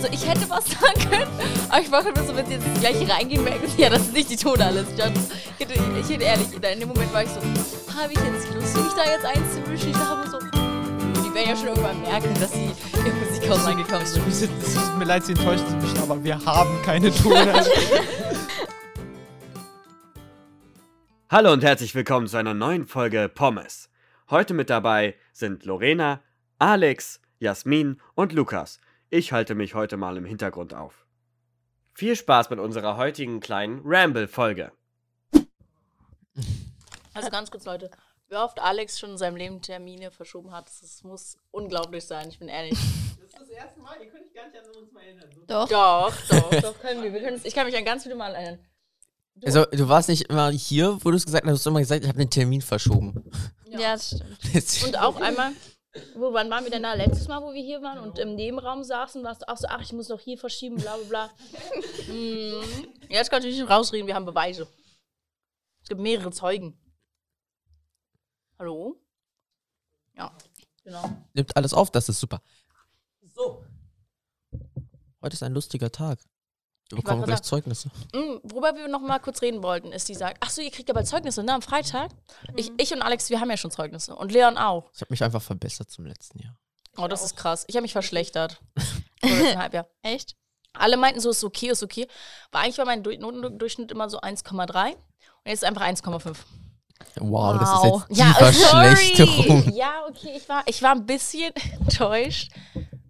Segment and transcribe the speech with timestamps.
[0.00, 1.26] So, ich hätte was sagen können,
[1.68, 4.12] aber ich mache nur so, wenn sie jetzt gleich reingehen, merken sie, ja, das ist
[4.12, 4.86] nicht die Tonale.
[4.92, 4.96] Ich
[5.58, 8.92] hätte, ich hätte ehrlich, in dem Moment war ich so, habe ich jetzt Lust, mich
[8.92, 9.90] da jetzt einzumischen?
[9.90, 12.70] Ich dachte mir so, die werden ja schon irgendwann merken, dass sie
[13.04, 14.24] im Musikhaus reingekommen sind.
[14.28, 17.52] Es tut mir leid, sie enttäuscht mich, aber wir haben keine Tone.
[21.28, 23.90] Hallo und herzlich willkommen zu einer neuen Folge Pommes.
[24.30, 26.22] Heute mit dabei sind Lorena,
[26.60, 28.78] Alex, Jasmin und Lukas.
[29.10, 31.06] Ich halte mich heute mal im Hintergrund auf.
[31.94, 34.72] Viel Spaß mit unserer heutigen kleinen Ramble-Folge.
[37.14, 37.90] Also ganz kurz, Leute.
[38.28, 42.38] Wie oft Alex schon in seinem Leben Termine verschoben hat, das muss unglaublich sein, ich
[42.38, 42.72] bin ehrlich.
[42.72, 45.30] Das ist das erste Mal, ihr könnt euch gar nicht an uns mal erinnern.
[45.46, 45.68] Doch.
[45.68, 47.12] Doch, doch, doch, können wir.
[47.12, 48.58] wir können, ich kann mich an ganz viele Mal erinnern.
[49.36, 51.80] Du, Also, du warst nicht immer hier, wo du es gesagt hast, du hast immer
[51.80, 53.30] gesagt, ich habe den Termin verschoben.
[53.70, 54.38] Ja, das stimmt.
[54.52, 55.52] Jetzt- und auch einmal,
[56.14, 56.94] wo, wann waren wir denn da?
[56.94, 59.80] Letztes Mal, wo wir hier waren und im Nebenraum saßen, warst du auch so, ach,
[59.82, 61.30] ich muss noch hier verschieben, bla bla bla.
[62.12, 62.88] mhm.
[63.08, 64.68] Jetzt kannst du nicht rausreden, wir haben Beweise.
[65.82, 66.78] Es gibt mehrere Zeugen.
[68.58, 69.00] Hallo?
[70.16, 70.36] Ja,
[70.82, 71.10] genau.
[71.32, 72.42] Nimmt alles auf, das ist super.
[73.34, 73.64] So.
[75.22, 76.18] Heute ist ein lustiger Tag.
[76.90, 77.88] Wir Ich bekommen gleich Zeugnisse.
[78.14, 80.88] Mm, worüber wir noch mal kurz reden wollten, ist die sagt, ach so, ihr kriegt
[80.88, 82.10] aber Zeugnisse, ne, am Freitag?
[82.56, 84.16] Ich, ich und Alex, wir haben ja schon Zeugnisse.
[84.16, 84.90] Und Leon auch.
[84.94, 86.56] Ich habe mich einfach verbessert zum letzten Jahr.
[86.96, 87.64] Oh, das ist krass.
[87.68, 88.60] Ich habe mich verschlechtert.
[89.22, 89.86] Halbjahr.
[90.02, 90.34] Echt?
[90.72, 92.06] Alle meinten so, ist okay, ist okay.
[92.50, 94.96] Aber eigentlich war mein Du- Notendurchschnitt immer so 1,3 und
[95.44, 96.36] jetzt ist einfach 1,5.
[97.20, 98.96] Wow, das ist jetzt Ja, tiefer sorry.
[98.96, 99.72] Schlechterung.
[99.74, 102.50] Ja, okay, ich war, ich war ein bisschen enttäuscht.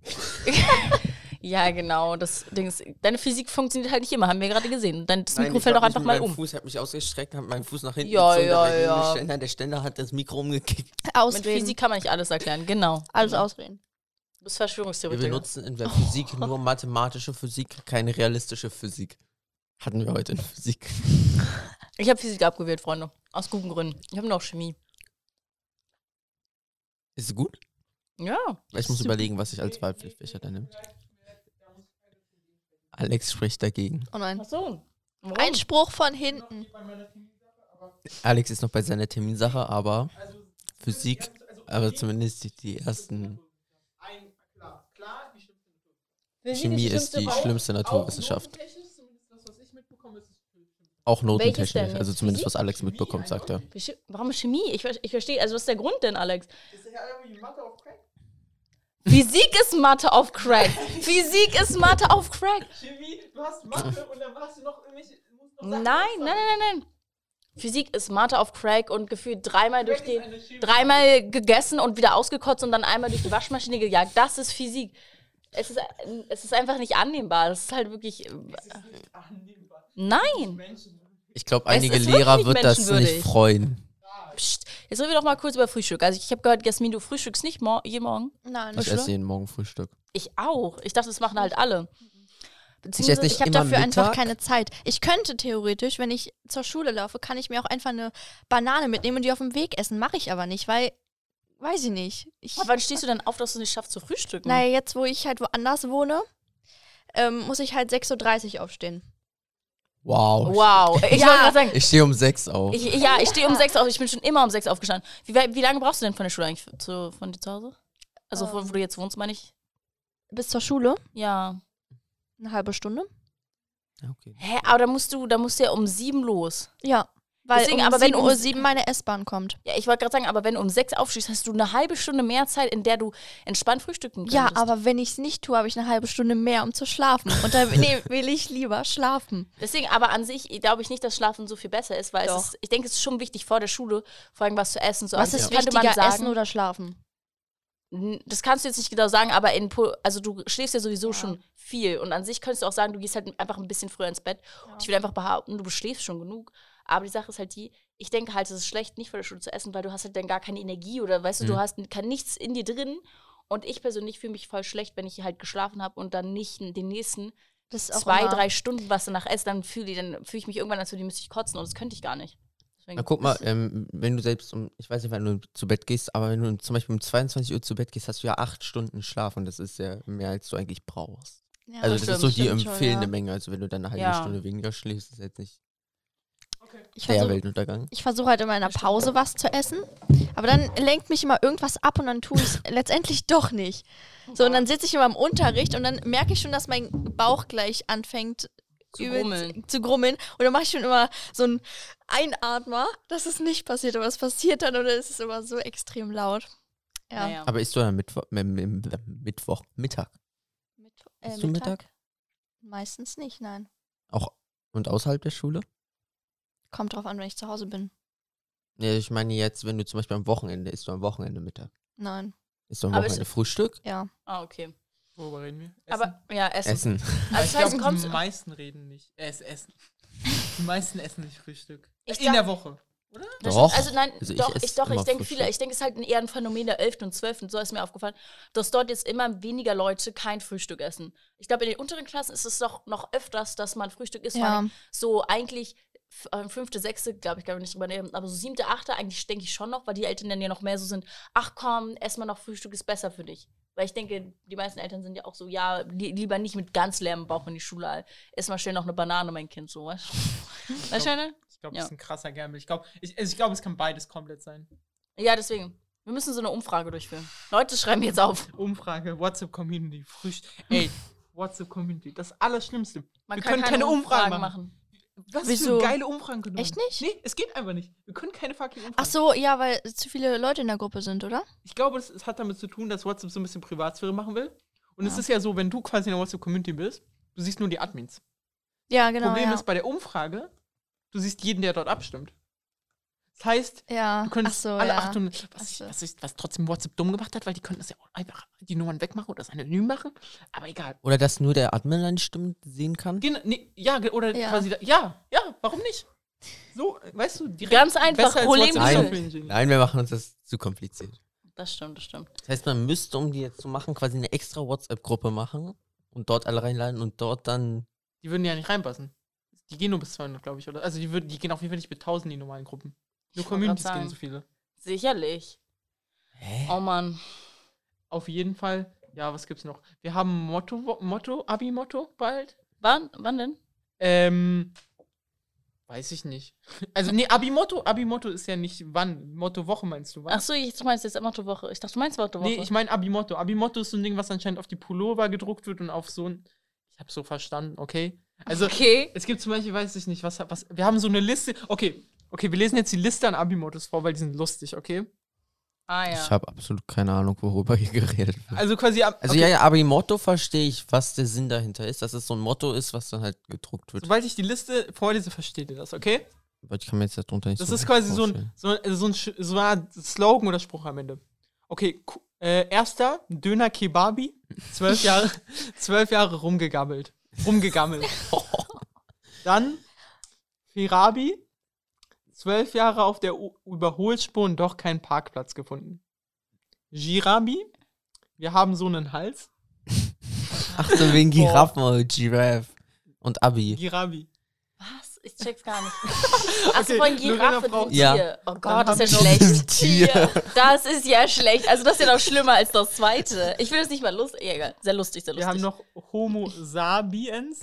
[1.40, 2.16] ja, genau.
[2.16, 5.06] Das Ding ist, deine Physik funktioniert halt nicht immer, haben wir gerade gesehen.
[5.06, 6.34] Dein das Mikro fällt auch einfach mal um.
[6.34, 9.02] Fuß hat mich ausgestreckt, hat meinen Fuß nach hinten Ja, gezogen, ja, da ja.
[9.04, 10.90] Der Ständer, der Ständer hat das Mikro umgekickt.
[11.04, 11.60] Mit Ausreden.
[11.60, 13.02] Physik kann man nicht alles erklären, genau.
[13.12, 13.80] Alles ausreden.
[14.38, 15.28] Du bist Wir Verschwörungstheoretiker.
[15.28, 19.18] benutzen in der Physik nur mathematische Physik, keine realistische Physik.
[19.80, 20.86] Hatten wir heute in Physik.
[22.00, 23.10] Ich habe Physik abgewählt, Freunde.
[23.32, 24.00] Aus guten Gründen.
[24.12, 24.76] Ich habe noch Chemie.
[27.16, 27.58] Ist es gut?
[28.20, 28.38] Ja.
[28.72, 30.68] Ich muss überlegen, was ich als Wahlpflichtfächer dann nehme.
[32.98, 34.04] Alex spricht dagegen.
[34.12, 34.40] Oh nein.
[34.42, 34.82] Ach so.
[35.20, 35.36] Warum?
[35.36, 36.66] Einspruch von hinten.
[38.22, 40.08] Alex ist noch bei seiner Terminsache, aber
[40.80, 41.30] Physik,
[41.66, 43.38] aber zumindest die, die ersten.
[43.98, 48.58] Ein, klar, klar, die schlimmste Chemie ist die schlimmste Naturwissenschaft.
[51.04, 52.54] Auch notentechnisch, also zumindest was?
[52.54, 53.62] Alex mitbekommt, sagt er.
[54.08, 54.70] Warum Chemie?
[54.72, 56.46] Ich, ich verstehe, also was ist der Grund denn, Alex?
[56.72, 57.98] Ist ja irgendwie Mathe auf Crack?
[59.06, 60.70] Physik ist Mathe auf Crack.
[61.00, 62.66] Physik ist Mathe auf Crack.
[62.80, 65.14] Chemie, du hast Mathe und dann hast du noch irgendwelche.
[65.60, 66.86] Nein, nein, nein, nein, nein.
[67.56, 70.20] Physik ist Mathe auf Crack und gefühlt dreimal durch die,
[70.60, 74.12] dreimal gegessen und wieder ausgekotzt und dann einmal durch die Waschmaschine gejagt.
[74.14, 74.92] Das ist Physik.
[75.50, 75.80] Es ist,
[76.28, 77.48] es ist einfach nicht annehmbar.
[77.48, 78.26] Das ist halt wirklich.
[78.26, 79.88] Es ist nicht annehmbar.
[79.94, 80.62] Nein.
[81.34, 83.82] Ich glaube, Es einige Lehrer wird das nicht freuen.
[84.36, 84.66] Psst.
[84.88, 86.02] Jetzt reden wir doch mal kurz über Frühstück.
[86.02, 88.32] Also ich habe gehört, Jasmin, du frühstückst nicht mor je morgen.
[88.44, 88.78] Nein.
[88.78, 89.90] Ich esse jeden Morgen Frühstück.
[90.12, 90.78] Ich auch.
[90.82, 91.88] Ich dachte, das machen halt alle.
[92.82, 94.14] Beziehungsweise nicht ich habe dafür einfach Mittag.
[94.14, 94.70] keine Zeit.
[94.84, 98.12] Ich könnte theoretisch, wenn ich zur Schule laufe, kann ich mir auch einfach eine
[98.48, 99.98] Banane mitnehmen und die auf dem Weg essen.
[99.98, 100.92] Mache ich aber nicht, weil,
[101.58, 102.28] weiß ich nicht.
[102.40, 104.48] Ich, Aber wann stehst du denn auf, dass du es nicht schaffst zu frühstücken?
[104.48, 106.22] naja, jetzt wo ich halt woanders wohne,
[107.14, 109.02] ähm, muss ich halt 6.30 Uhr aufstehen.
[110.08, 110.54] Wow.
[110.54, 111.02] Wow.
[111.10, 111.26] Ich Ja.
[111.26, 112.74] wollte gerade sagen, Ich stehe um sechs auf.
[112.74, 113.86] ich, ja, ich stehe um sechs auf.
[113.86, 115.06] Ich bin schon immer um sechs aufgestanden.
[115.26, 117.72] Wie, wie lange brauchst du denn von der Schule eigentlich zu, von dir zu Hause?
[118.30, 118.50] Also Ähm.
[118.52, 119.54] wo, wo du jetzt wohnst, meine ich?
[120.30, 121.60] Bis zur Schule, Ja.
[122.38, 123.02] eine halbe Stunde.
[124.02, 124.34] Ja, okay.
[124.38, 126.70] Hä, aber da musst du, da musst du ja um sieben los.
[126.82, 127.08] Ja,
[127.48, 129.56] weil Deswegen, um aber wenn 7 um Uhr sie- 7 meine S-Bahn kommt.
[129.64, 131.96] Ja, ich wollte gerade sagen, aber wenn du um sechs aufstehst, hast du eine halbe
[131.96, 133.12] Stunde mehr Zeit, in der du
[133.46, 134.34] entspannt frühstücken könntest.
[134.34, 136.84] Ja, aber wenn ich es nicht tue, habe ich eine halbe Stunde mehr, um zu
[136.84, 137.32] schlafen.
[137.42, 139.50] Und dann nee, will ich lieber schlafen.
[139.60, 142.58] Deswegen, aber an sich glaube ich nicht, dass Schlafen so viel besser ist, weil ist,
[142.60, 144.04] ich denke, es ist schon wichtig vor der Schule,
[144.34, 145.08] vor allem was zu essen.
[145.08, 147.02] So Was ist man wichtiger, sagen, Essen oder Schlafen?
[148.26, 149.70] Das kannst du jetzt nicht genau sagen, aber in,
[150.02, 152.98] also du schläfst ja sowieso schon viel und an sich könntest du auch sagen, du
[152.98, 154.40] gehst halt einfach ein bisschen früher ins Bett.
[154.70, 156.52] Und ich will einfach behaupten, du schläfst schon genug.
[156.88, 159.24] Aber die Sache ist halt die, ich denke halt, es ist schlecht, nicht vor der
[159.24, 161.52] Schule zu essen, weil du hast halt dann gar keine Energie oder weißt du, du
[161.52, 161.58] Mhm.
[161.58, 162.98] hast n- kann nichts in dir drin.
[163.46, 166.60] Und ich persönlich fühle mich voll schlecht, wenn ich halt geschlafen habe und dann nicht
[166.60, 167.32] den nächsten
[167.70, 170.56] Das zwei, immer- drei Stunden was danach esse, dann fühle ich, dann fühle ich mich
[170.56, 172.38] irgendwann, als würde ich müsste ich kotzen und das könnte ich gar nicht.
[172.78, 175.66] Deswegen- Na guck mal, ähm, wenn du selbst um, ich weiß nicht, wann du zu
[175.68, 178.26] Bett gehst, aber wenn du zum Beispiel um 22 Uhr zu Bett gehst, hast du
[178.28, 181.42] ja acht Stunden Schlaf und das ist ja mehr, als du eigentlich brauchst.
[181.66, 183.10] Ja, also das stimmt, ist so die stimmt schon, empfehlende ja.
[183.10, 183.32] Menge.
[183.32, 184.14] Also wenn du dann eine halbe Ja.
[184.14, 185.60] Stunde weniger schläfst, ist jetzt nicht.
[186.94, 187.86] Ich Der versuche Weltuntergang.
[187.90, 189.78] ich versuch halt immer in der Pause was zu essen.
[190.34, 193.86] Aber dann lenkt mich immer irgendwas ab und dann tue ich es letztendlich doch nicht.
[194.34, 196.90] So, und dann sitze ich immer im Unterricht und dann merke ich schon, dass mein
[197.16, 198.50] Bauch gleich anfängt
[198.92, 199.62] Zu grummeln.
[199.68, 200.16] zu grummeln.
[200.38, 201.60] Und dann mache ich schon immer so ein
[202.08, 206.10] Einatmer, dass es nicht passiert, aber es passiert dann oder es ist immer so extrem
[206.10, 206.46] laut.
[207.10, 207.20] Ja.
[207.28, 207.42] Naja.
[207.46, 210.10] Aber isst du dann Mittwoch, Mittwoch, Mittag?
[210.76, 211.86] Mit, äh, Isst du Mittag?
[212.60, 213.68] Meistens nicht, nein.
[214.10, 214.32] Auch
[214.72, 215.60] und außerhalb der Schule?
[216.70, 217.90] Kommt drauf an, wenn ich zu Hause bin.
[218.76, 221.70] Ja, ich meine jetzt, wenn du zum Beispiel am Wochenende isst du am Wochenende Mittag.
[221.96, 222.32] Nein.
[222.68, 223.80] Isst du am Aber Wochenende Frühstück?
[223.84, 224.08] Ja.
[224.24, 224.72] Ah, okay.
[225.16, 225.72] Worüber reden wir?
[225.86, 226.02] Essen?
[226.02, 226.72] Aber ja, Essen.
[226.72, 227.02] Essen.
[227.30, 229.10] Aber Also ich das heißt, glaube, kommst die meisten reden nicht.
[229.16, 229.72] Äh, es essen.
[230.58, 231.88] Die meisten essen nicht Frühstück.
[232.04, 232.78] Ich In dacht- der Woche.
[233.40, 233.70] Das Doch.
[233.70, 233.78] stimmt.
[233.86, 235.80] Also nein, Also ich doch, esse ich, doch, ich immer denke viele, ich denke, es
[235.80, 236.98] ist halt eher ein Phänomen der 11.
[237.02, 237.44] und 12.
[237.50, 238.14] So ist mir aufgefallen,
[238.52, 241.14] dass dort jetzt immer weniger Leute kein Frühstück essen.
[241.38, 244.36] Ich glaube, in den unteren Klassen ist es doch noch öfters, dass man Frühstück isst.
[244.36, 244.58] Ja.
[244.58, 245.74] allem So eigentlich
[246.32, 249.26] äh, fünfte, sechste, glaube ich, glaube ich nicht drüber nehmen, aber so siebte, achte eigentlich
[249.26, 251.96] denke ich schon noch, weil die Eltern dann ja noch mehr so sind, ach komm,
[251.96, 253.48] ess mal noch Frühstück, ist besser für dich.
[253.74, 256.74] Weil ich denke, die meisten Eltern sind ja auch so, ja, li lieber nicht mit
[256.74, 258.04] ganz leerem Bauch in die Schule.
[258.32, 260.14] Ess mal schnell noch eine Banane, mein Kind, so, weißt du?
[260.90, 261.34] Weißt du, Scheine?
[261.48, 261.82] Ich glaube, Ja.
[261.82, 262.58] das ist ein krasser Gamble.
[262.58, 264.68] Ich glaube, ich, also ich glaub, es kann beides komplett sein.
[265.18, 265.78] Ja, deswegen.
[266.04, 267.28] Wir müssen so eine Umfrage durchführen.
[267.50, 268.48] Leute, schreiben jetzt auf.
[268.56, 270.50] Umfrage, WhatsApp Community, Frühstück.
[270.70, 270.90] Ey,
[271.34, 273.04] WhatsApp Community, das Allerschlimmste.
[273.26, 274.62] Man wir kann können keine, keine Umfragen Umfragen machen.
[274.64, 274.77] machen.
[275.32, 275.78] Was Wieso?
[275.78, 277.00] für geile Umfragen wir Echt nicht?
[277.02, 277.92] Nee, es geht einfach nicht.
[278.04, 281.02] Wir können keine fucking Umfragen Ach so, ja, weil zu viele Leute in der Gruppe
[281.02, 281.42] sind, oder?
[281.64, 284.34] Ich glaube, es, es hat damit zu tun, dass WhatsApp so ein bisschen Privatsphäre machen
[284.34, 284.50] will.
[284.96, 285.20] Und es Ja.
[285.20, 287.02] ist ja so, wenn du quasi in der WhatsApp-Community bist,
[287.34, 288.20] du siehst nur die Admins.
[288.90, 289.28] Ja, genau.
[289.28, 289.54] Problem ja.
[289.54, 290.50] ist bei der Umfrage,
[291.10, 292.32] du siehst jeden, der dort abstimmt.
[293.38, 294.24] Das heißt, ja.
[294.24, 294.98] du könntest Ach so, alle ja.
[294.98, 295.86] 800, Ach was, so.
[295.86, 298.46] was, ist, was trotzdem WhatsApp dumm gemacht hat, weil die könnten das ja auch einfach
[298.60, 300.10] die Nummern wegmachen oder das anonym machen.
[300.52, 300.96] Aber egal.
[301.02, 303.20] Oder dass nur der Admin dann die Stimmen sehen kann?
[303.20, 304.50] Gen nee, ja, oder Ja.
[304.50, 306.06] quasi, da, ja, ja, warum nicht?
[306.74, 309.46] So, weißt du, direkt Ganz einfach, Problem Engineering.
[309.46, 311.20] Nein, wir machen uns das zu kompliziert.
[311.54, 312.28] Das stimmt, das stimmt.
[312.40, 315.74] Das heißt, man müsste, um die jetzt zu machen, quasi eine extra WhatsApp-Gruppe machen
[316.10, 317.86] und dort alle reinladen und dort dann.
[318.22, 319.12] Die würden ja nicht reinpassen.
[319.70, 320.82] Die gehen nur bis 200, glaube ich, oder?
[320.82, 322.94] Also die, würden, die gehen auf jeden Fall nicht mit 1000 die normalen Gruppen.
[323.34, 324.44] Nur Communities gehen so viele.
[324.78, 325.60] Sicherlich.
[326.30, 326.68] Hä?
[326.70, 327.18] Oh Mann.
[328.08, 328.92] Auf jeden Fall.
[329.14, 329.80] Ja, was gibt's noch?
[330.00, 332.56] Wir haben Motto, Motto, Abi-Motto bald.
[332.80, 333.56] Wann, wann denn?
[333.98, 334.72] Ähm,
[335.88, 336.54] weiß ich nicht.
[336.94, 339.34] Also, nee, Abi-Motto, Abi-Motto ist ja nicht wann.
[339.34, 340.32] Motto-Woche meinst du, was?
[340.32, 341.72] Ach so, ich du meinst jetzt Mottowoche.
[341.72, 342.48] Ich dachte, du meinst Mottowoche.
[342.48, 343.34] Nee, ich meine Abi-Motto.
[343.34, 346.28] Abi-Motto ist so ein Ding, was anscheinend auf die Pullover gedruckt wird und auf so
[346.28, 346.44] ein.
[346.94, 348.18] Ich habe so verstanden, okay?
[348.44, 349.10] Also, okay.
[349.14, 350.66] es gibt zum Beispiel, weiß ich nicht, was, was.
[350.70, 351.54] Wir haben so eine Liste.
[351.68, 355.04] Okay, okay, wir lesen jetzt die Liste an Abi-Mottos vor, weil die sind lustig, okay?
[355.86, 356.22] Ah ja.
[356.22, 358.60] Ich habe absolut keine Ahnung, worüber hier geredet wird.
[358.60, 359.02] Also quasi.
[359.02, 362.02] ab- Also okay, ja, ja, aber im Motto verstehe ich, was der Sinn dahinter ist,
[362.02, 364.04] dass es so ein Motto ist, was dann halt gedruckt wird.
[364.04, 366.26] Sobald ich die Liste vorlese, versteht ihr das, okay?
[366.62, 368.94] Aber ich kann mir jetzt darunter nicht Das so ist quasi so ein, so, also
[368.96, 371.18] so ein so eine Art Slogan oder Spruch am Ende.
[371.68, 372.04] Okay,
[372.40, 374.34] äh, erster, Döner Kebabi,
[374.74, 375.30] zwölf Jahre,
[375.78, 377.14] zwölf Jahre rumgegammelt.
[377.46, 378.04] Rumgegammelt.
[379.44, 379.78] Dann
[380.74, 381.34] Firabi,
[382.38, 386.00] zwölf Jahre auf der U Überholspur und doch keinen Parkplatz gefunden.
[386.92, 387.58] Girabi,
[388.36, 389.50] wir haben so einen Hals.
[390.76, 392.66] Ach so, wegen Giraffen oder Giraffe.
[393.18, 393.74] Und Abi.
[393.76, 394.28] Girabi.
[394.78, 395.18] Was?
[395.24, 395.92] Ich check's gar nicht.
[396.74, 398.14] Achso, Okay, von Giraffe, braucht- Ja.
[398.14, 398.38] Tier.
[398.46, 399.68] Oh Gott, das ist ja wir schlecht.
[399.68, 400.30] Tier.
[400.54, 401.68] Das ist ja schlecht.
[401.68, 403.56] Also das ist ja noch schlimmer als das zweite.
[403.58, 404.40] Ich will das nicht mal lustig.
[404.44, 404.76] Ja, egal.
[404.80, 405.64] Sehr lustig, sehr Wir lustig.
[405.64, 407.58] haben noch Homo sapiens.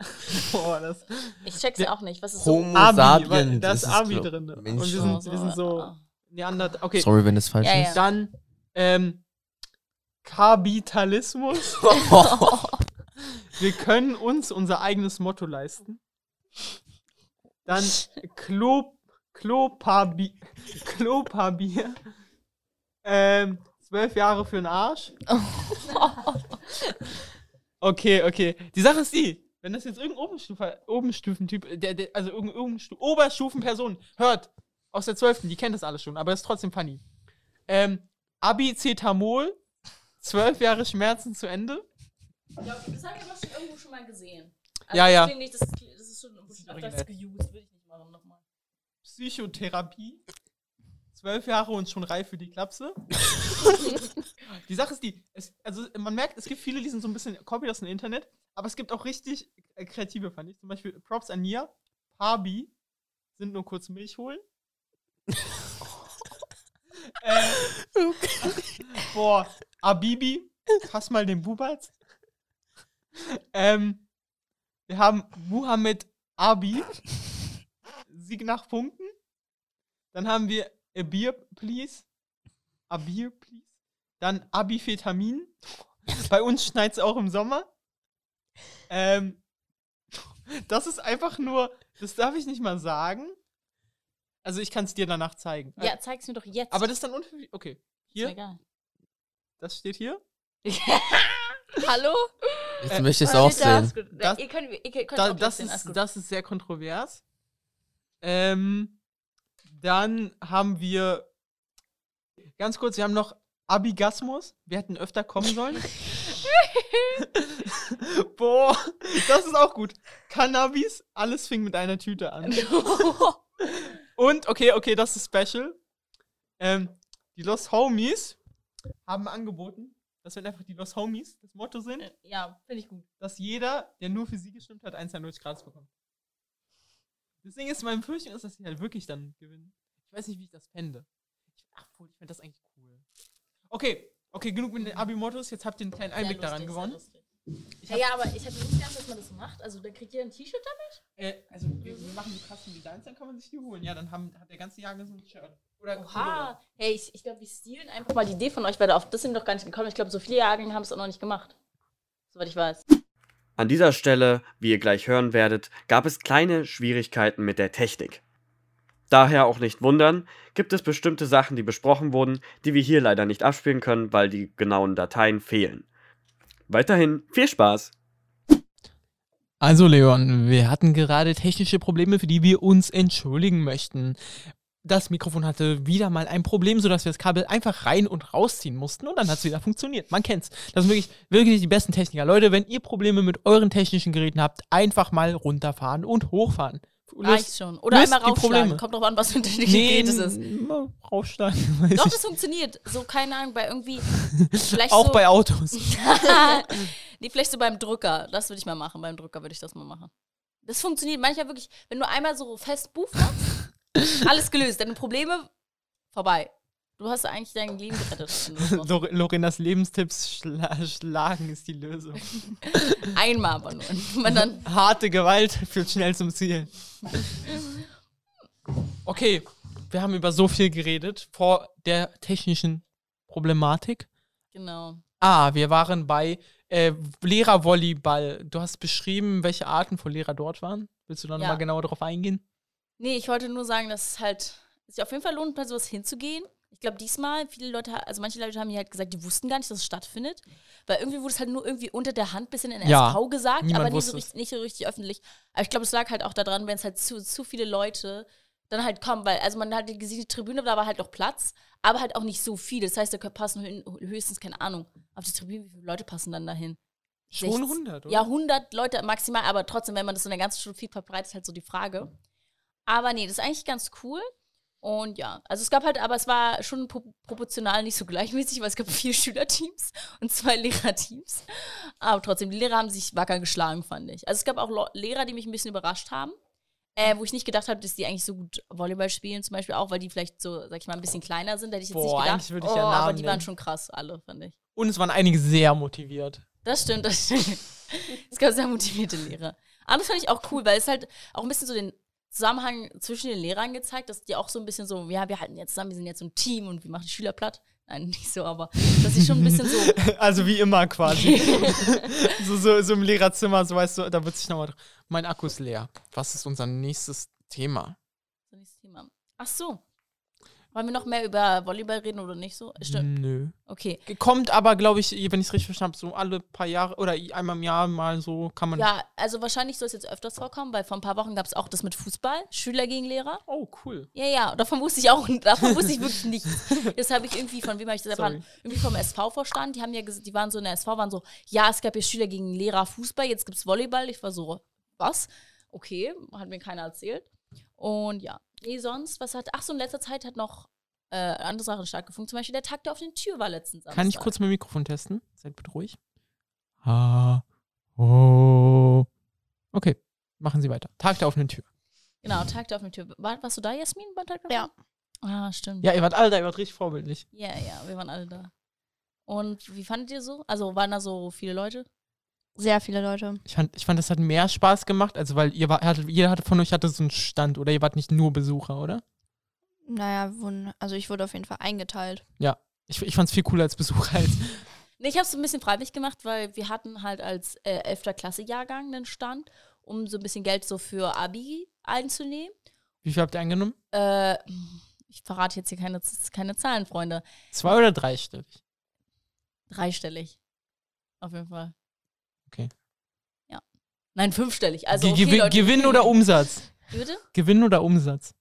[0.52, 1.04] Boah, das.
[1.44, 2.22] ich check's Wir- auch nicht.
[2.22, 2.54] Was ist so?
[2.56, 4.50] Homo Abi, da ist Abi drin.
[4.50, 4.80] Und Mensch.
[4.92, 5.94] wir sind, wir sind so
[6.30, 6.78] Neandertal.
[6.82, 7.88] Okay, Sorry, wenn es falsch Ja, ist.
[7.88, 7.94] ja.
[7.94, 8.34] dann
[8.74, 9.24] ähm,
[10.22, 11.76] Kapitalismus.
[13.58, 16.00] Wir können uns unser eigenes Motto leisten.
[17.64, 17.84] Dann
[18.36, 18.96] Klo,
[19.34, 20.34] Klopabi,
[20.86, 21.94] Klopabier.
[23.04, 25.12] Ähm, zwölf Jahre für den Arsch.
[27.82, 28.56] Okay, okay.
[28.74, 32.96] Die Sache ist die, wenn das jetzt irgendein Oberstufe, Obenstufentyp, der, der, also irgendeine Obenstu
[32.98, 34.50] Oberstufenperson hört,
[34.92, 37.00] aus der 12., die kennt das alles schon, aber das ist trotzdem funny.
[37.68, 38.08] Ähm,
[38.40, 39.56] Abicetamol,
[40.18, 41.84] zwölf Jahre Schmerzen zu Ende.
[42.62, 44.54] Ja, das habe ich aber schon irgendwo schon mal gesehen.
[44.92, 45.20] Ja, ja.
[45.20, 46.94] Das, klingt nicht, das, das ist schon ist das originell.
[46.94, 48.40] ist geused, will ich nicht machen nochmal.
[49.04, 50.24] Psychotherapie,
[51.14, 52.92] zwölf Jahre und schon reif für die Klapse.
[54.70, 57.12] die Sache ist die, es, also man merkt, es gibt viele, die sind so ein
[57.12, 60.58] bisschen copy das im Internet, aber es gibt auch richtig äh, kreative, fand ich.
[60.58, 61.68] Zum Beispiel Props an Nia,
[62.18, 62.70] Pabi,
[63.36, 64.38] sind nur kurz Milch holen.
[67.22, 67.42] äh,
[69.12, 69.44] boah,
[69.80, 70.48] Abibi,
[70.88, 71.92] fass mal den Bubatz.
[73.52, 74.06] Ähm,
[74.86, 76.84] wir haben Muhammad Abi.
[78.08, 79.02] Sieg nach Punkten.
[80.12, 82.04] Dann haben wir A Beer, Please.
[82.88, 83.69] A Beer, Please.
[84.20, 85.46] Dann Abifetamin.
[86.28, 87.64] Bei uns schneit es auch im Sommer.
[88.88, 89.42] Ähm,
[90.68, 93.26] das ist einfach nur, das darf ich nicht mal sagen.
[94.42, 95.74] Also ich kann es dir danach zeigen.
[95.80, 96.72] Ja, zeig's mir doch jetzt.
[96.72, 97.28] Aber das ist dann unter...
[97.52, 97.72] Okay.
[97.72, 97.80] ist
[98.12, 98.58] Hier, egal.
[99.60, 100.20] das steht hier.
[101.86, 102.14] Hallo?
[102.82, 104.08] Jetzt Äh, möchte ich es auch ist sehen.
[104.18, 107.24] Das- ihr könnt, ihr könnt Da, auch das, sehen, alles ist, das ist sehr kontrovers.
[108.22, 109.00] Ähm,
[109.72, 111.30] dann haben wir
[112.58, 113.36] ganz kurz, wir haben noch
[113.70, 114.54] Abigasmus.
[114.66, 115.76] Wir hätten öfter kommen sollen.
[118.36, 118.76] Boah,
[119.28, 119.94] das ist auch gut.
[120.28, 122.52] Cannabis, alles fing mit einer Tüte an.
[124.16, 125.74] Und, okay, okay, das ist special.
[126.58, 126.88] Ähm,
[127.36, 128.36] die Los Homies
[129.06, 133.04] haben angeboten, dass wenn einfach die Los Homies das Motto sind, ja, finde ich gut.
[133.18, 135.88] dass jeder, der nur für sie gestimmt hat, 1 Sandwich gratis bekommt.
[137.42, 139.72] Deswegen ist meine Befürchtung, ist, dass sie halt wirklich dann gewinnen.
[140.04, 141.06] Ich weiß nicht, wie ich das fände.
[141.46, 143.02] Ich, ach, wohl, ich finde das eigentlich cool.
[143.70, 145.50] Okay, okay, genug mit den Abi-Mottos.
[145.50, 146.94] Jetzt habt ihr einen kleinen Einblick daran gewonnen.
[147.80, 149.62] Ich Ja, ja, aber ich hatte nicht gedacht, dass man das so macht.
[149.62, 151.02] Also, dann kriegt ihr ein T-Shirt damit?
[151.16, 153.82] äh, also, wir, wir machen die krassen Designs, dann kann man sich die holen.
[153.82, 155.56] Ja, dann haben, hat der ganze Jahrgang so ein Shirt.
[155.80, 156.60] Oder Oha.
[156.76, 159.22] Hey, ich, ich glaube, wir stehlen einfach mal die Idee von euch, weil auf das
[159.22, 159.88] sind wir doch gar nicht gekommen.
[159.88, 161.56] Ich glaube, so viele Jahrgänge haben es auch noch nicht gemacht.
[162.30, 162.84] Soweit ich weiß.
[163.56, 168.22] An dieser Stelle, wie ihr gleich hören werdet, gab es kleine Schwierigkeiten mit der Technik.
[169.10, 173.26] Daher auch nicht wundern, gibt es bestimmte Sachen, die besprochen wurden, die wir hier leider
[173.26, 175.84] nicht abspielen können, weil die genauen Dateien fehlen.
[176.68, 177.90] Weiterhin viel Spaß!
[179.58, 184.14] Also Leon, wir hatten gerade technische Probleme, für die wir uns entschuldigen möchten.
[184.84, 188.76] Das Mikrofon hatte wieder mal ein Problem, sodass wir das Kabel einfach rein und rausziehen
[188.76, 190.10] mussten und dann hat es wieder funktioniert.
[190.10, 190.48] Man kennt's.
[190.72, 192.24] Das sind wirklich, wirklich die besten Techniker.
[192.24, 196.80] Leute, wenn ihr Probleme mit euren technischen Geräten habt, einfach mal runterfahren und hochfahren.
[197.16, 197.78] Reicht schon.
[197.78, 198.76] Oder löst einmal raufschlagen.
[198.76, 200.40] Kommt drauf an, was für ein Nee, Gerät es ist.
[201.10, 201.90] raufschlagen.
[201.96, 202.80] Doch, das funktioniert.
[202.84, 204.00] So, keine Ahnung, bei irgendwie.
[204.52, 205.72] Vielleicht Auch so, bei Autos.
[207.20, 208.28] nee, vielleicht so beim Drucker.
[208.30, 209.00] Das würde ich mal machen.
[209.00, 210.08] Beim Drucker würde ich das mal machen.
[210.62, 214.80] Das funktioniert manchmal wirklich, wenn du einmal so fest Buch machst, alles gelöst.
[214.80, 215.48] Deine Probleme
[216.12, 216.50] vorbei.
[217.00, 218.52] Du hast eigentlich dein Leben gerettet.
[218.86, 222.12] Lore- Lorenas Lebenstipps schla schlagen ist die Lösung.
[223.14, 223.84] Einmal aber nur.
[224.22, 226.68] Wenn dann, Harte Gewalt führt schnell zum Ziel.
[229.06, 229.42] Okay,
[229.90, 232.82] wir haben über so viel geredet vor der technischen
[233.28, 234.06] Problematik.
[234.52, 234.96] genau.
[235.22, 236.38] Ah, wir waren bei
[236.68, 236.92] äh,
[237.22, 238.44] Lehrervolleyball.
[238.44, 240.86] Du hast beschrieben, welche Arten von Lehrer dort waren.
[241.08, 241.38] Willst du da Ja.
[241.38, 242.42] nochmal genauer darauf eingehen?
[242.98, 244.54] Nee, ich wollte nur sagen, dass es halt
[244.86, 246.42] es sich auf jeden Fall lohnt, bei sowas hinzugehen.
[246.80, 249.58] Ich glaube, diesmal, viele Leute, also manche Leute haben mir halt gesagt, die wussten gar
[249.58, 250.40] nicht, dass es stattfindet.
[250.86, 253.28] Weil irgendwie wurde es halt nur irgendwie unter der Hand bisschen in der Ja, SV
[253.28, 255.20] gesagt, aber nicht so, richtig, nicht so richtig öffentlich.
[255.52, 258.26] Aber ich glaube, es lag halt auch daran, wenn es halt zu, zu viele Leute
[258.70, 261.52] dann halt kommen, weil, also man hat gesehen, die Tribüne, da war halt noch Platz,
[261.82, 262.86] aber halt auch nicht so viele.
[262.86, 266.32] Das heißt, da passen hö- höchstens, keine Ahnung, auf die Tribüne, wie viele Leute passen
[266.32, 266.78] dann dahin?
[267.28, 267.68] Schon 60.
[267.68, 268.14] 100, oder?
[268.14, 271.26] Ja, 100 Leute maximal, aber trotzdem, wenn man das in der ganzen Stunde viel verbreitet,
[271.26, 272.10] ist halt so die Frage.
[272.86, 274.20] Aber nee, das ist eigentlich ganz cool.
[274.80, 278.60] Und ja, also es gab halt, aber es war schon pro proportional nicht so gleichmäßig,
[278.60, 281.44] weil es gab vier Schülerteams und zwei Lehrerteams.
[281.98, 284.26] Aber trotzdem, die Lehrer haben sich wacker geschlagen, fand ich.
[284.26, 286.32] Also es gab auch Lehrer, die mich ein bisschen überrascht haben.
[286.96, 289.76] Äh, wo ich nicht gedacht habe, dass die eigentlich so gut Volleyball spielen, zum Beispiel
[289.76, 291.70] auch, weil die vielleicht so, sag ich mal, ein bisschen kleiner sind.
[291.70, 292.32] Da hätte ich jetzt Boah, nicht gedacht.
[292.32, 294.58] eigentlich würde ich oh, ja aber Namen die waren schon krass, alle, fand ich.
[294.74, 296.42] Und es waren einige sehr motiviert.
[296.64, 297.46] Das stimmt, das stimmt.
[298.30, 299.56] Es gab sehr motivierte Lehrer.
[299.84, 301.92] Aber das fand ich auch cool, weil es halt auch ein bisschen so den
[302.30, 305.56] Zusammenhang zwischen den Lehrern gezeigt, dass die auch so ein bisschen so, ja, wir halten
[305.56, 307.60] jetzt zusammen, wir sind jetzt so ein Team und wir machen die Schüler platt.
[307.86, 308.70] Nein, nicht so, aber
[309.02, 309.76] dass sie schon ein bisschen so.
[310.18, 311.38] Also wie immer quasi.
[312.46, 314.72] so, so, so im Lehrerzimmer, so weißt du, da wird sich nochmal.
[315.08, 315.88] Mein Akku ist leer.
[316.12, 317.96] Was ist unser nächstes Thema?
[318.50, 319.08] so nächstes Thema.
[319.36, 319.80] Ach so.
[320.72, 322.72] Wollen wir noch mehr über Volleyball reden oder nicht so?
[322.80, 323.18] Stimmt.
[323.18, 323.48] Nö.
[323.66, 323.98] Okay.
[324.18, 327.12] Kommt aber, glaube ich, wenn ich es richtig verstanden habe, so alle paar Jahre oder
[327.32, 328.78] einmal im Jahr mal so kann man.
[328.78, 331.54] Ja, also wahrscheinlich soll es jetzt öfters vorkommen, weil vor ein paar Wochen gab es
[331.54, 333.40] auch das mit Fußball, Schüler gegen Lehrer.
[333.46, 334.08] Oh, cool.
[334.12, 336.48] Ja, ja, davon wusste ich auch, davon wusste ich wirklich nichts.
[336.96, 338.44] Das habe ich irgendwie, von wem habe ich das erfahren?
[338.62, 341.70] Irgendwie vom SV-Vorstand, die haben ja, die waren so in der SV, waren so, ja,
[341.70, 344.08] es gab ja Schüler gegen Lehrer Fußball, jetzt gibt es Volleyball.
[344.08, 344.60] Ich war so,
[344.98, 345.28] was?
[345.70, 347.24] Okay, hat mir keiner erzählt.
[347.76, 350.68] Und ja, nee, sonst, was hat, ach so, in letzter Zeit hat noch
[351.10, 352.28] äh, andere Sachen stattgefunden.
[352.28, 353.94] Zum Beispiel der Tag der offenen Tür war letzten Samstag.
[353.94, 355.22] Kann ich kurz mein Mikrofon testen?
[355.34, 355.96] Seid bitte ruhig.
[356.82, 357.42] Ah.
[357.96, 359.04] Oh.
[359.72, 359.96] Okay,
[360.38, 360.90] machen Sie weiter.
[360.98, 361.64] Tag der offenen Tür.
[362.22, 363.08] Genau, Tag der offenen Tür.
[363.18, 364.70] War, warst du da, Jasmin, beim Tag der Ja.
[365.22, 365.84] Ah, stimmt.
[365.84, 367.26] Ja, ihr wart alle da, ihr wart richtig vorbildlich.
[367.30, 368.50] Ja, ja, wir waren alle da.
[369.26, 370.44] Und wie fandet ihr so?
[370.46, 371.84] Also waren da so viele Leute?
[372.60, 373.34] Sehr viele Leute.
[373.44, 376.30] Ich fand, ich fand, das hat mehr Spaß gemacht, also weil ihr war, hattet, jeder
[376.30, 379.02] hatte von euch hatte so einen Stand oder ihr wart nicht nur Besucher, oder?
[379.88, 380.32] Naja,
[380.78, 382.24] also ich wurde auf jeden Fall eingeteilt.
[382.86, 384.18] Ich, ich fand's viel cooler als Besucher.
[384.18, 384.30] Als,
[384.98, 388.16] Nee, ich habe es ein bisschen freiwillig gemacht, weil wir hatten halt als äh, 11.
[388.16, 389.50] Klasse-Jahrgang einen Stand,
[389.80, 392.52] um so ein bisschen Geld so für Abi einzunehmen.
[393.02, 393.74] wie viel habt ihr eingenommen?
[393.92, 394.36] Äh,
[395.08, 396.00] ich verrate jetzt hier keine,
[396.32, 397.22] keine Zahlen, Freunde.
[397.50, 398.62] Zwei oder dreistellig?
[399.70, 400.38] Dreistellig.
[401.20, 401.72] Auf jeden Fall.
[402.52, 402.68] Okay.
[403.48, 403.60] Ja.
[404.14, 404.88] Nein, fünfstellig.
[404.88, 406.62] Also Ge- okay, Gewinn, Leute, Gewinn oder Umsatz?
[406.90, 407.16] Bitte?
[407.32, 408.34] Gewinn oder Umsatz?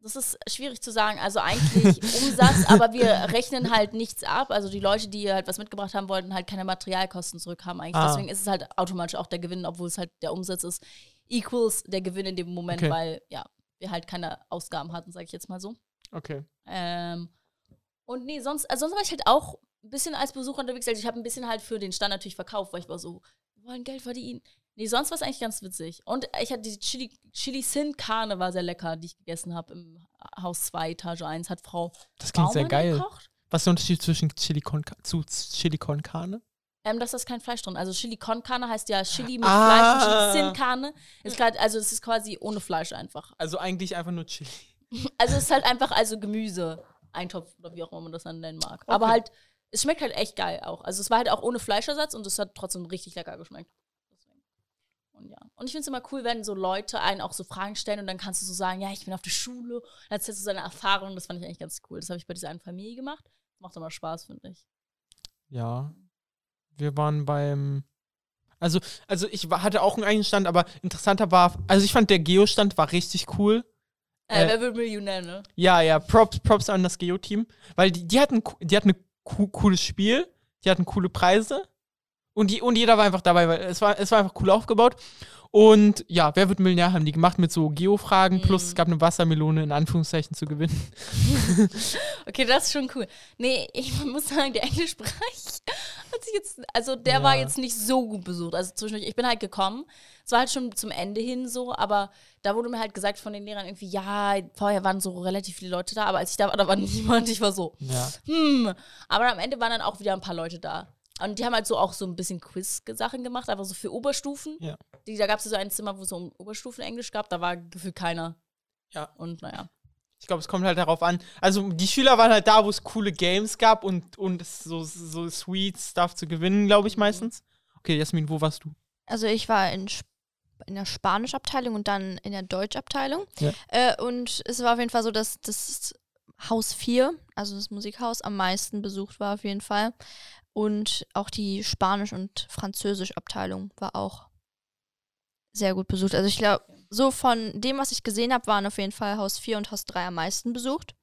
[0.00, 1.18] Das ist schwierig zu sagen.
[1.18, 4.50] Also eigentlich Umsatz, aber wir rechnen halt nichts ab.
[4.50, 7.94] Also die Leute, die halt was mitgebracht haben, wollten halt keine Materialkosten zurückhaben eigentlich.
[7.96, 8.08] Ah.
[8.08, 10.84] Deswegen ist es halt automatisch auch der Gewinn, obwohl es halt der Umsatz ist,
[11.28, 12.90] equals der Gewinn in dem Moment, Okay.
[12.90, 13.46] weil ja,
[13.78, 15.74] wir halt keine Ausgaben hatten, sage ich jetzt mal so.
[16.12, 16.44] Okay.
[16.66, 17.30] Ähm,
[18.04, 20.88] und nee, sonst, also sonst war ich halt auch ein bisschen als Besucher unterwegs.
[20.88, 23.20] Also ich habe ein bisschen halt für den Stand natürlich verkauft, weil ich war so,
[23.54, 24.40] wir wollen Geld verdienen.
[24.76, 26.02] Nee, sonst war es eigentlich ganz witzig.
[26.04, 29.72] Und ich hatte die Chili, Chili Sin Carne war sehr lecker, die ich gegessen habe
[29.74, 30.04] im
[30.40, 32.92] Haus 2, Etage 1, hat Frau Das klingt sehr Baumann geil.
[32.94, 33.30] gekocht.
[33.50, 36.42] Was ist der Unterschied zwischen Chili con, zu Chili con Carne?
[36.86, 37.76] Ähm, da ist das kein Fleisch drin.
[37.76, 39.66] Also Chili con Carne heißt ja Chili mit Ah.
[39.68, 40.92] Fleisch und Chili Sin Carne.
[41.22, 43.32] Ist grad, also es ist quasi ohne Fleisch einfach.
[43.38, 44.50] Also eigentlich einfach nur Chili.
[45.18, 48.40] Also es ist halt einfach also Gemüse, Eintopf oder wie auch immer man das dann
[48.40, 48.82] nennen mag.
[48.86, 49.12] Aber Okay.
[49.12, 49.32] halt,
[49.74, 50.82] es schmeckt halt echt geil auch.
[50.82, 53.70] Also es war halt auch ohne Fleischersatz und es hat trotzdem richtig lecker geschmeckt.
[55.12, 55.38] Und ja.
[55.56, 58.06] Und ich finde es immer cool, wenn so Leute einen auch so Fragen stellen und
[58.06, 59.80] dann kannst du so sagen, ja, ich bin auf der Schule.
[60.08, 61.14] Dann erzählst du seine Erfahrungen.
[61.14, 62.00] Das fand ich eigentlich ganz cool.
[62.00, 63.24] Das habe ich bei dieser einen Familie gemacht.
[63.24, 64.64] Das macht immer Spaß, finde ich.
[65.48, 65.92] Ja.
[66.76, 67.84] Wir waren beim.
[68.60, 72.20] Also, also ich hatte auch einen eigenen Stand, aber interessanter war, also ich fand der
[72.20, 73.64] Geo-Stand war richtig cool.
[74.28, 75.42] Äh, Äh, wer wird Millionär, ne?
[75.54, 79.03] Ja, ja, Props, Props an das Geo-Team, weil die, die hatten, die hatten ein co
[79.24, 80.26] cooles Spiel,
[80.64, 81.62] die hatten coole Preise
[82.34, 84.96] und, die, und jeder war einfach dabei, weil es war, es war einfach cool aufgebaut.
[85.50, 88.68] Und ja, wer wird Millionär haben die gemacht mit so Geo-Fragen, plus Mhm.
[88.70, 90.74] es gab eine Wassermelone in Anführungszeichen zu gewinnen.
[92.26, 93.06] Okay, das ist schon cool.
[93.38, 95.12] Nee, ich muss sagen, der Englischbereich
[96.12, 97.42] hat sich jetzt, also der war Ja.
[97.42, 98.54] jetzt nicht so gut besucht.
[98.54, 99.84] Also zwischendurch, ich bin halt gekommen.
[100.24, 102.10] Es war halt schon zum Ende hin so, aber
[102.42, 105.70] da wurde mir halt gesagt von den Lehrern irgendwie, ja, vorher waren so relativ viele
[105.72, 107.28] Leute da, aber als ich da war, da war niemand.
[107.28, 108.10] Ich war so, Ja.
[108.24, 108.72] hm.
[109.08, 110.88] Aber am Ende waren dann auch wieder ein paar Leute da.
[111.20, 114.56] Und die haben halt so auch so ein bisschen Quiz-Sachen gemacht, einfach so für Oberstufen.
[114.60, 114.76] Ja.
[115.06, 117.56] Die, da gab es so ein Zimmer, wo es so um Oberstufen-Englisch gab, da war
[117.56, 118.34] gefühlt keiner.
[118.92, 119.10] Ja.
[119.16, 119.68] Und naja.
[120.20, 121.18] Ich glaube, es kommt halt darauf an.
[121.40, 125.28] Also die Schüler waren halt da, wo es coole Games gab und, und so, so
[125.28, 127.42] sweet Stuff zu gewinnen, glaube ich meistens.
[127.76, 128.70] Okay, Jasmin, wo warst du?
[129.06, 130.08] Also ich war in, Sp
[130.66, 133.26] in der Spanischabteilung und dann in der Deutschabteilung.
[133.38, 133.52] Ja.
[133.68, 135.94] Äh, und es war auf jeden Fall so, dass das
[136.48, 139.92] Haus 4, also das Musikhaus, am meisten besucht war auf jeden Fall.
[140.52, 144.28] Und auch die Spanisch- und Französischabteilung war auch
[145.52, 146.14] sehr gut besucht.
[146.14, 149.38] Also ich glaube, so von dem, was ich gesehen habe, waren auf jeden Fall Haus
[149.38, 150.94] 4 und Haus 3 am meisten besucht.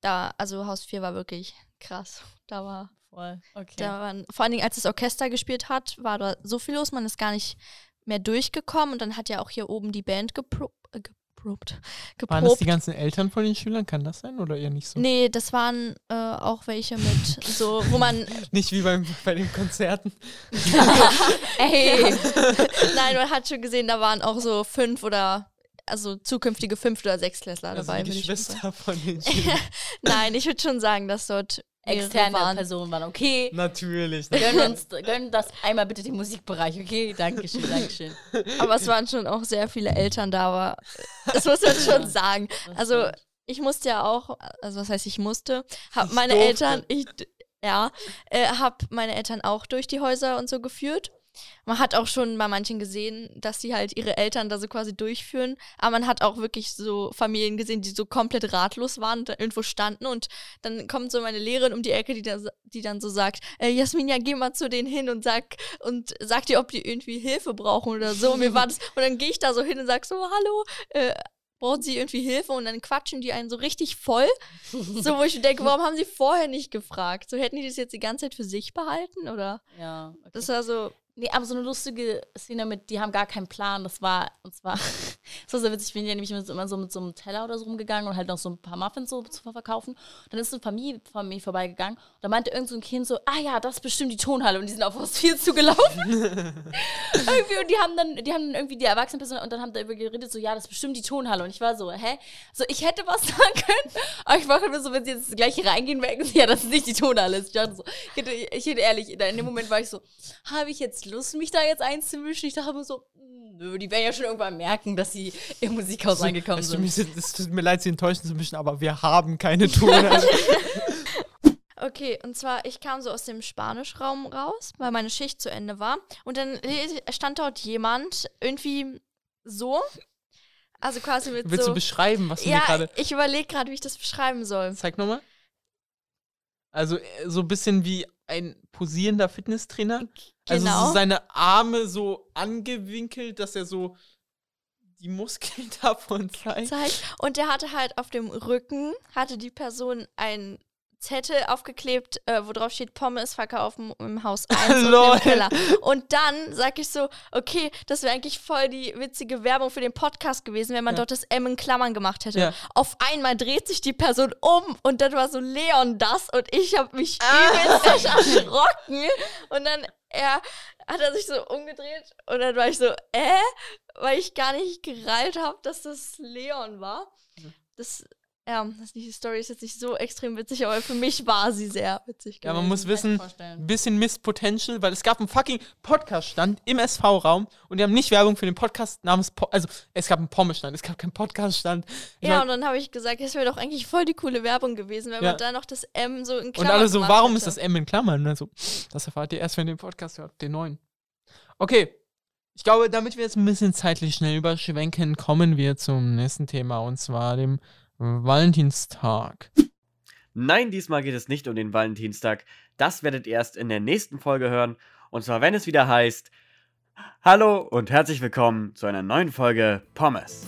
[0.00, 2.22] Da, also Haus 4 war wirklich krass.
[2.46, 3.40] Da war Voll.
[3.54, 3.74] Okay.
[3.76, 6.92] da waren, vor allen Dingen, als das Orchester gespielt hat, war da so viel los,
[6.92, 7.56] man ist gar nicht
[8.06, 8.94] mehr durchgekommen.
[8.94, 11.78] Und dann hat ja auch hier oben die Band gepro äh, geprobt.
[12.28, 12.60] Waren das geprobt.
[12.60, 13.86] die ganzen Eltern von den Schülern?
[13.86, 14.98] Kann das sein oder eher nicht so?
[14.98, 18.26] Nee, das waren äh, auch welche mit so, wo man.
[18.50, 20.12] Nicht wie beim, bei den Konzerten.
[21.58, 22.02] Ey!
[22.94, 25.50] Nein, man hat schon gesehen, da waren auch so fünf oder
[25.88, 28.02] also zukünftige fünf oder sechsklässler Also dabei.
[28.02, 28.10] die.
[28.10, 29.58] Geschwister von den Schülern.
[30.02, 32.56] Nein, ich würde schon sagen, dass dort Externe waren.
[32.56, 33.50] Personen waren okay.
[33.52, 34.28] Natürlich.
[34.30, 37.14] Gönn uns gönn das einmal bitte den Musikbereich, okay?
[37.16, 38.12] Dankeschön, Dankeschön.
[38.58, 40.76] Aber es waren schon auch sehr viele Eltern da, aber
[41.32, 42.48] das muss man schon sagen.
[42.74, 43.08] Also
[43.46, 46.48] ich musste ja auch, also was heißt ich musste, habe meine durfte.
[46.48, 47.06] Eltern, ich,
[47.64, 47.90] ja,
[48.30, 51.12] äh, habe meine Eltern auch durch die Häuser und so geführt.
[51.64, 54.96] Man hat auch schon bei manchen gesehen, dass sie halt ihre Eltern da so quasi
[54.96, 55.56] durchführen.
[55.78, 59.34] Aber man hat auch wirklich so Familien gesehen, die so komplett ratlos waren und da
[59.38, 60.06] irgendwo standen.
[60.06, 60.28] Und
[60.62, 63.68] dann kommt so meine Lehrerin um die Ecke, die, da, die dann so sagt, äh,
[63.68, 67.18] Jasmin, ja, geh mal zu denen hin und sag, und sag dir, ob die irgendwie
[67.18, 68.32] Hilfe brauchen oder so.
[68.32, 70.64] Und mir war das, und dann gehe ich da so hin und sag so, hallo,
[70.90, 71.14] äh,
[71.58, 72.52] brauchen sie irgendwie Hilfe?
[72.52, 74.28] Und dann quatschen die einen so richtig voll.
[74.70, 77.30] So, wo ich denke, warum haben sie vorher nicht gefragt?
[77.30, 79.28] So hätten die das jetzt die ganze Zeit für sich behalten?
[79.28, 79.62] Oder?
[79.78, 80.14] Ja.
[80.20, 80.30] Okay.
[80.32, 83.82] Das war so, Nee, aber so eine lustige Szene mit, die haben gar keinen Plan.
[83.84, 84.74] Das war, und zwar,
[85.44, 87.58] das war so witzig, ich bin ja nämlich immer so mit so einem Teller oder
[87.58, 89.96] so rumgegangen und halt noch so ein paar Muffins so zu verkaufen.
[90.28, 93.16] Dann ist eine Familie von mir vorbeigegangen und da meinte irgend so ein Kind so,
[93.24, 96.02] ah ja, das ist bestimmt die Tonhalle und die sind auf Haus 4 zugelaufen.
[97.14, 99.80] irgendwie und die haben dann, die haben dann irgendwie die Erwachsenenperson und dann haben da
[99.80, 101.44] über geredet, so, ja, das ist bestimmt die Tonhalle.
[101.44, 102.18] Und ich war so, hä?
[102.52, 105.64] So, ich hätte was sagen können, aber ich war nur so, wenn sie jetzt gleich
[105.64, 107.38] reingehen, merken sie, ja, das ist nicht die Tonhalle.
[107.38, 110.02] Ich dachte so, ich hätte, ich hätte ehrlich, in dem Moment war ich so,
[110.44, 112.48] habe ich jetzt nicht Lust, mich da jetzt einzumischen.
[112.48, 115.74] Ich dachte immer so, "Hm, nö, die werden ja schon irgendwann merken, dass sie im
[115.74, 117.16] Musikhaus angekommen es, tut mir, sind.
[117.16, 120.10] es tut mir leid, sie enttäuschen zu mischen, aber wir haben keine Tone.
[120.10, 120.26] Also,
[121.78, 125.78] Okay, und zwar, ich kam so aus dem Spanischraum raus, weil meine Schicht zu Ende
[125.78, 125.98] war.
[126.24, 126.58] Und dann
[127.10, 128.98] stand dort jemand irgendwie
[129.44, 129.82] so.
[130.80, 131.70] Also quasi mit willst so.
[131.70, 132.90] du beschreiben, was du mir ja, gerade.
[132.96, 134.74] ich überlege gerade, wie ich das beschreiben soll.
[134.74, 135.20] Zeig nochmal.
[136.70, 140.02] Also äh, so ein bisschen wie ein posierender Fitnesstrainer.
[140.48, 140.86] Also Genau.
[140.88, 143.96] so seine Arme so angewinkelt, dass er so
[145.00, 146.68] die Muskeln davon zeigt.
[146.68, 147.02] zeigt.
[147.18, 150.58] Und der hatte halt auf dem Rücken, hatte die Person einen
[151.06, 155.48] Zettel aufgeklebt, äh, wo drauf steht, Pommes verkaufen im Haus 1 und im Keller.
[155.82, 159.92] Und dann sag ich so, okay, das wäre eigentlich voll die witzige Werbung für den
[159.92, 160.98] Podcast gewesen, wenn man Ja.
[160.98, 162.40] dort das M in Klammern gemacht hätte.
[162.40, 162.52] Ja.
[162.74, 166.76] Auf einmal dreht sich die Person um und dann war so Leon das und ich
[166.76, 167.64] habe mich Ah.
[167.64, 168.04] übelst
[168.36, 169.04] erschrocken.
[169.50, 170.40] Und dann er,
[170.88, 173.38] hat er sich so umgedreht und dann war ich so, äh,
[173.96, 177.06] weil ich gar nicht gereilt habe, dass das Leon war.
[177.76, 178.04] Das,
[178.48, 181.66] ja, das die Story ist jetzt nicht so extrem witzig, aber für mich war sie
[181.66, 182.40] sehr witzig.
[182.44, 186.78] Ja, man muss wissen, ein bisschen Missed Potential, weil es gab einen fucking Podcast-Stand im
[186.78, 190.28] SV-Raum und die haben nicht Werbung für den Podcast namens, po also es gab einen
[190.28, 191.84] Pommes-Stand, es gab keinen Podcast-Stand.
[192.20, 194.76] Ja, mein- und dann habe ich gesagt, es wäre doch eigentlich voll die coole Werbung
[194.76, 195.30] gewesen, wenn Ja.
[195.30, 197.38] man da noch das M so in und Klammern alle so, warum hätte.
[197.38, 198.26] ist das M in Klammern?
[198.26, 198.48] Also,
[198.92, 200.78] das erfahrt ihr erst, wenn ihr den Podcast hört, den neuen.
[201.58, 201.94] Okay,
[202.54, 206.78] ich glaube, damit wir jetzt ein bisschen zeitlich schnell überschwenken, kommen wir zum nächsten Thema
[206.78, 207.58] und zwar dem
[207.98, 209.50] Valentinstag.
[210.34, 212.44] Nein, diesmal geht es nicht um den Valentinstag.
[212.76, 214.76] Das werdet ihr erst in der nächsten Folge hören.
[215.10, 216.30] Und zwar, wenn es wieder heißt:
[217.22, 220.46] Hallo und herzlich willkommen zu einer neuen Folge Pommes.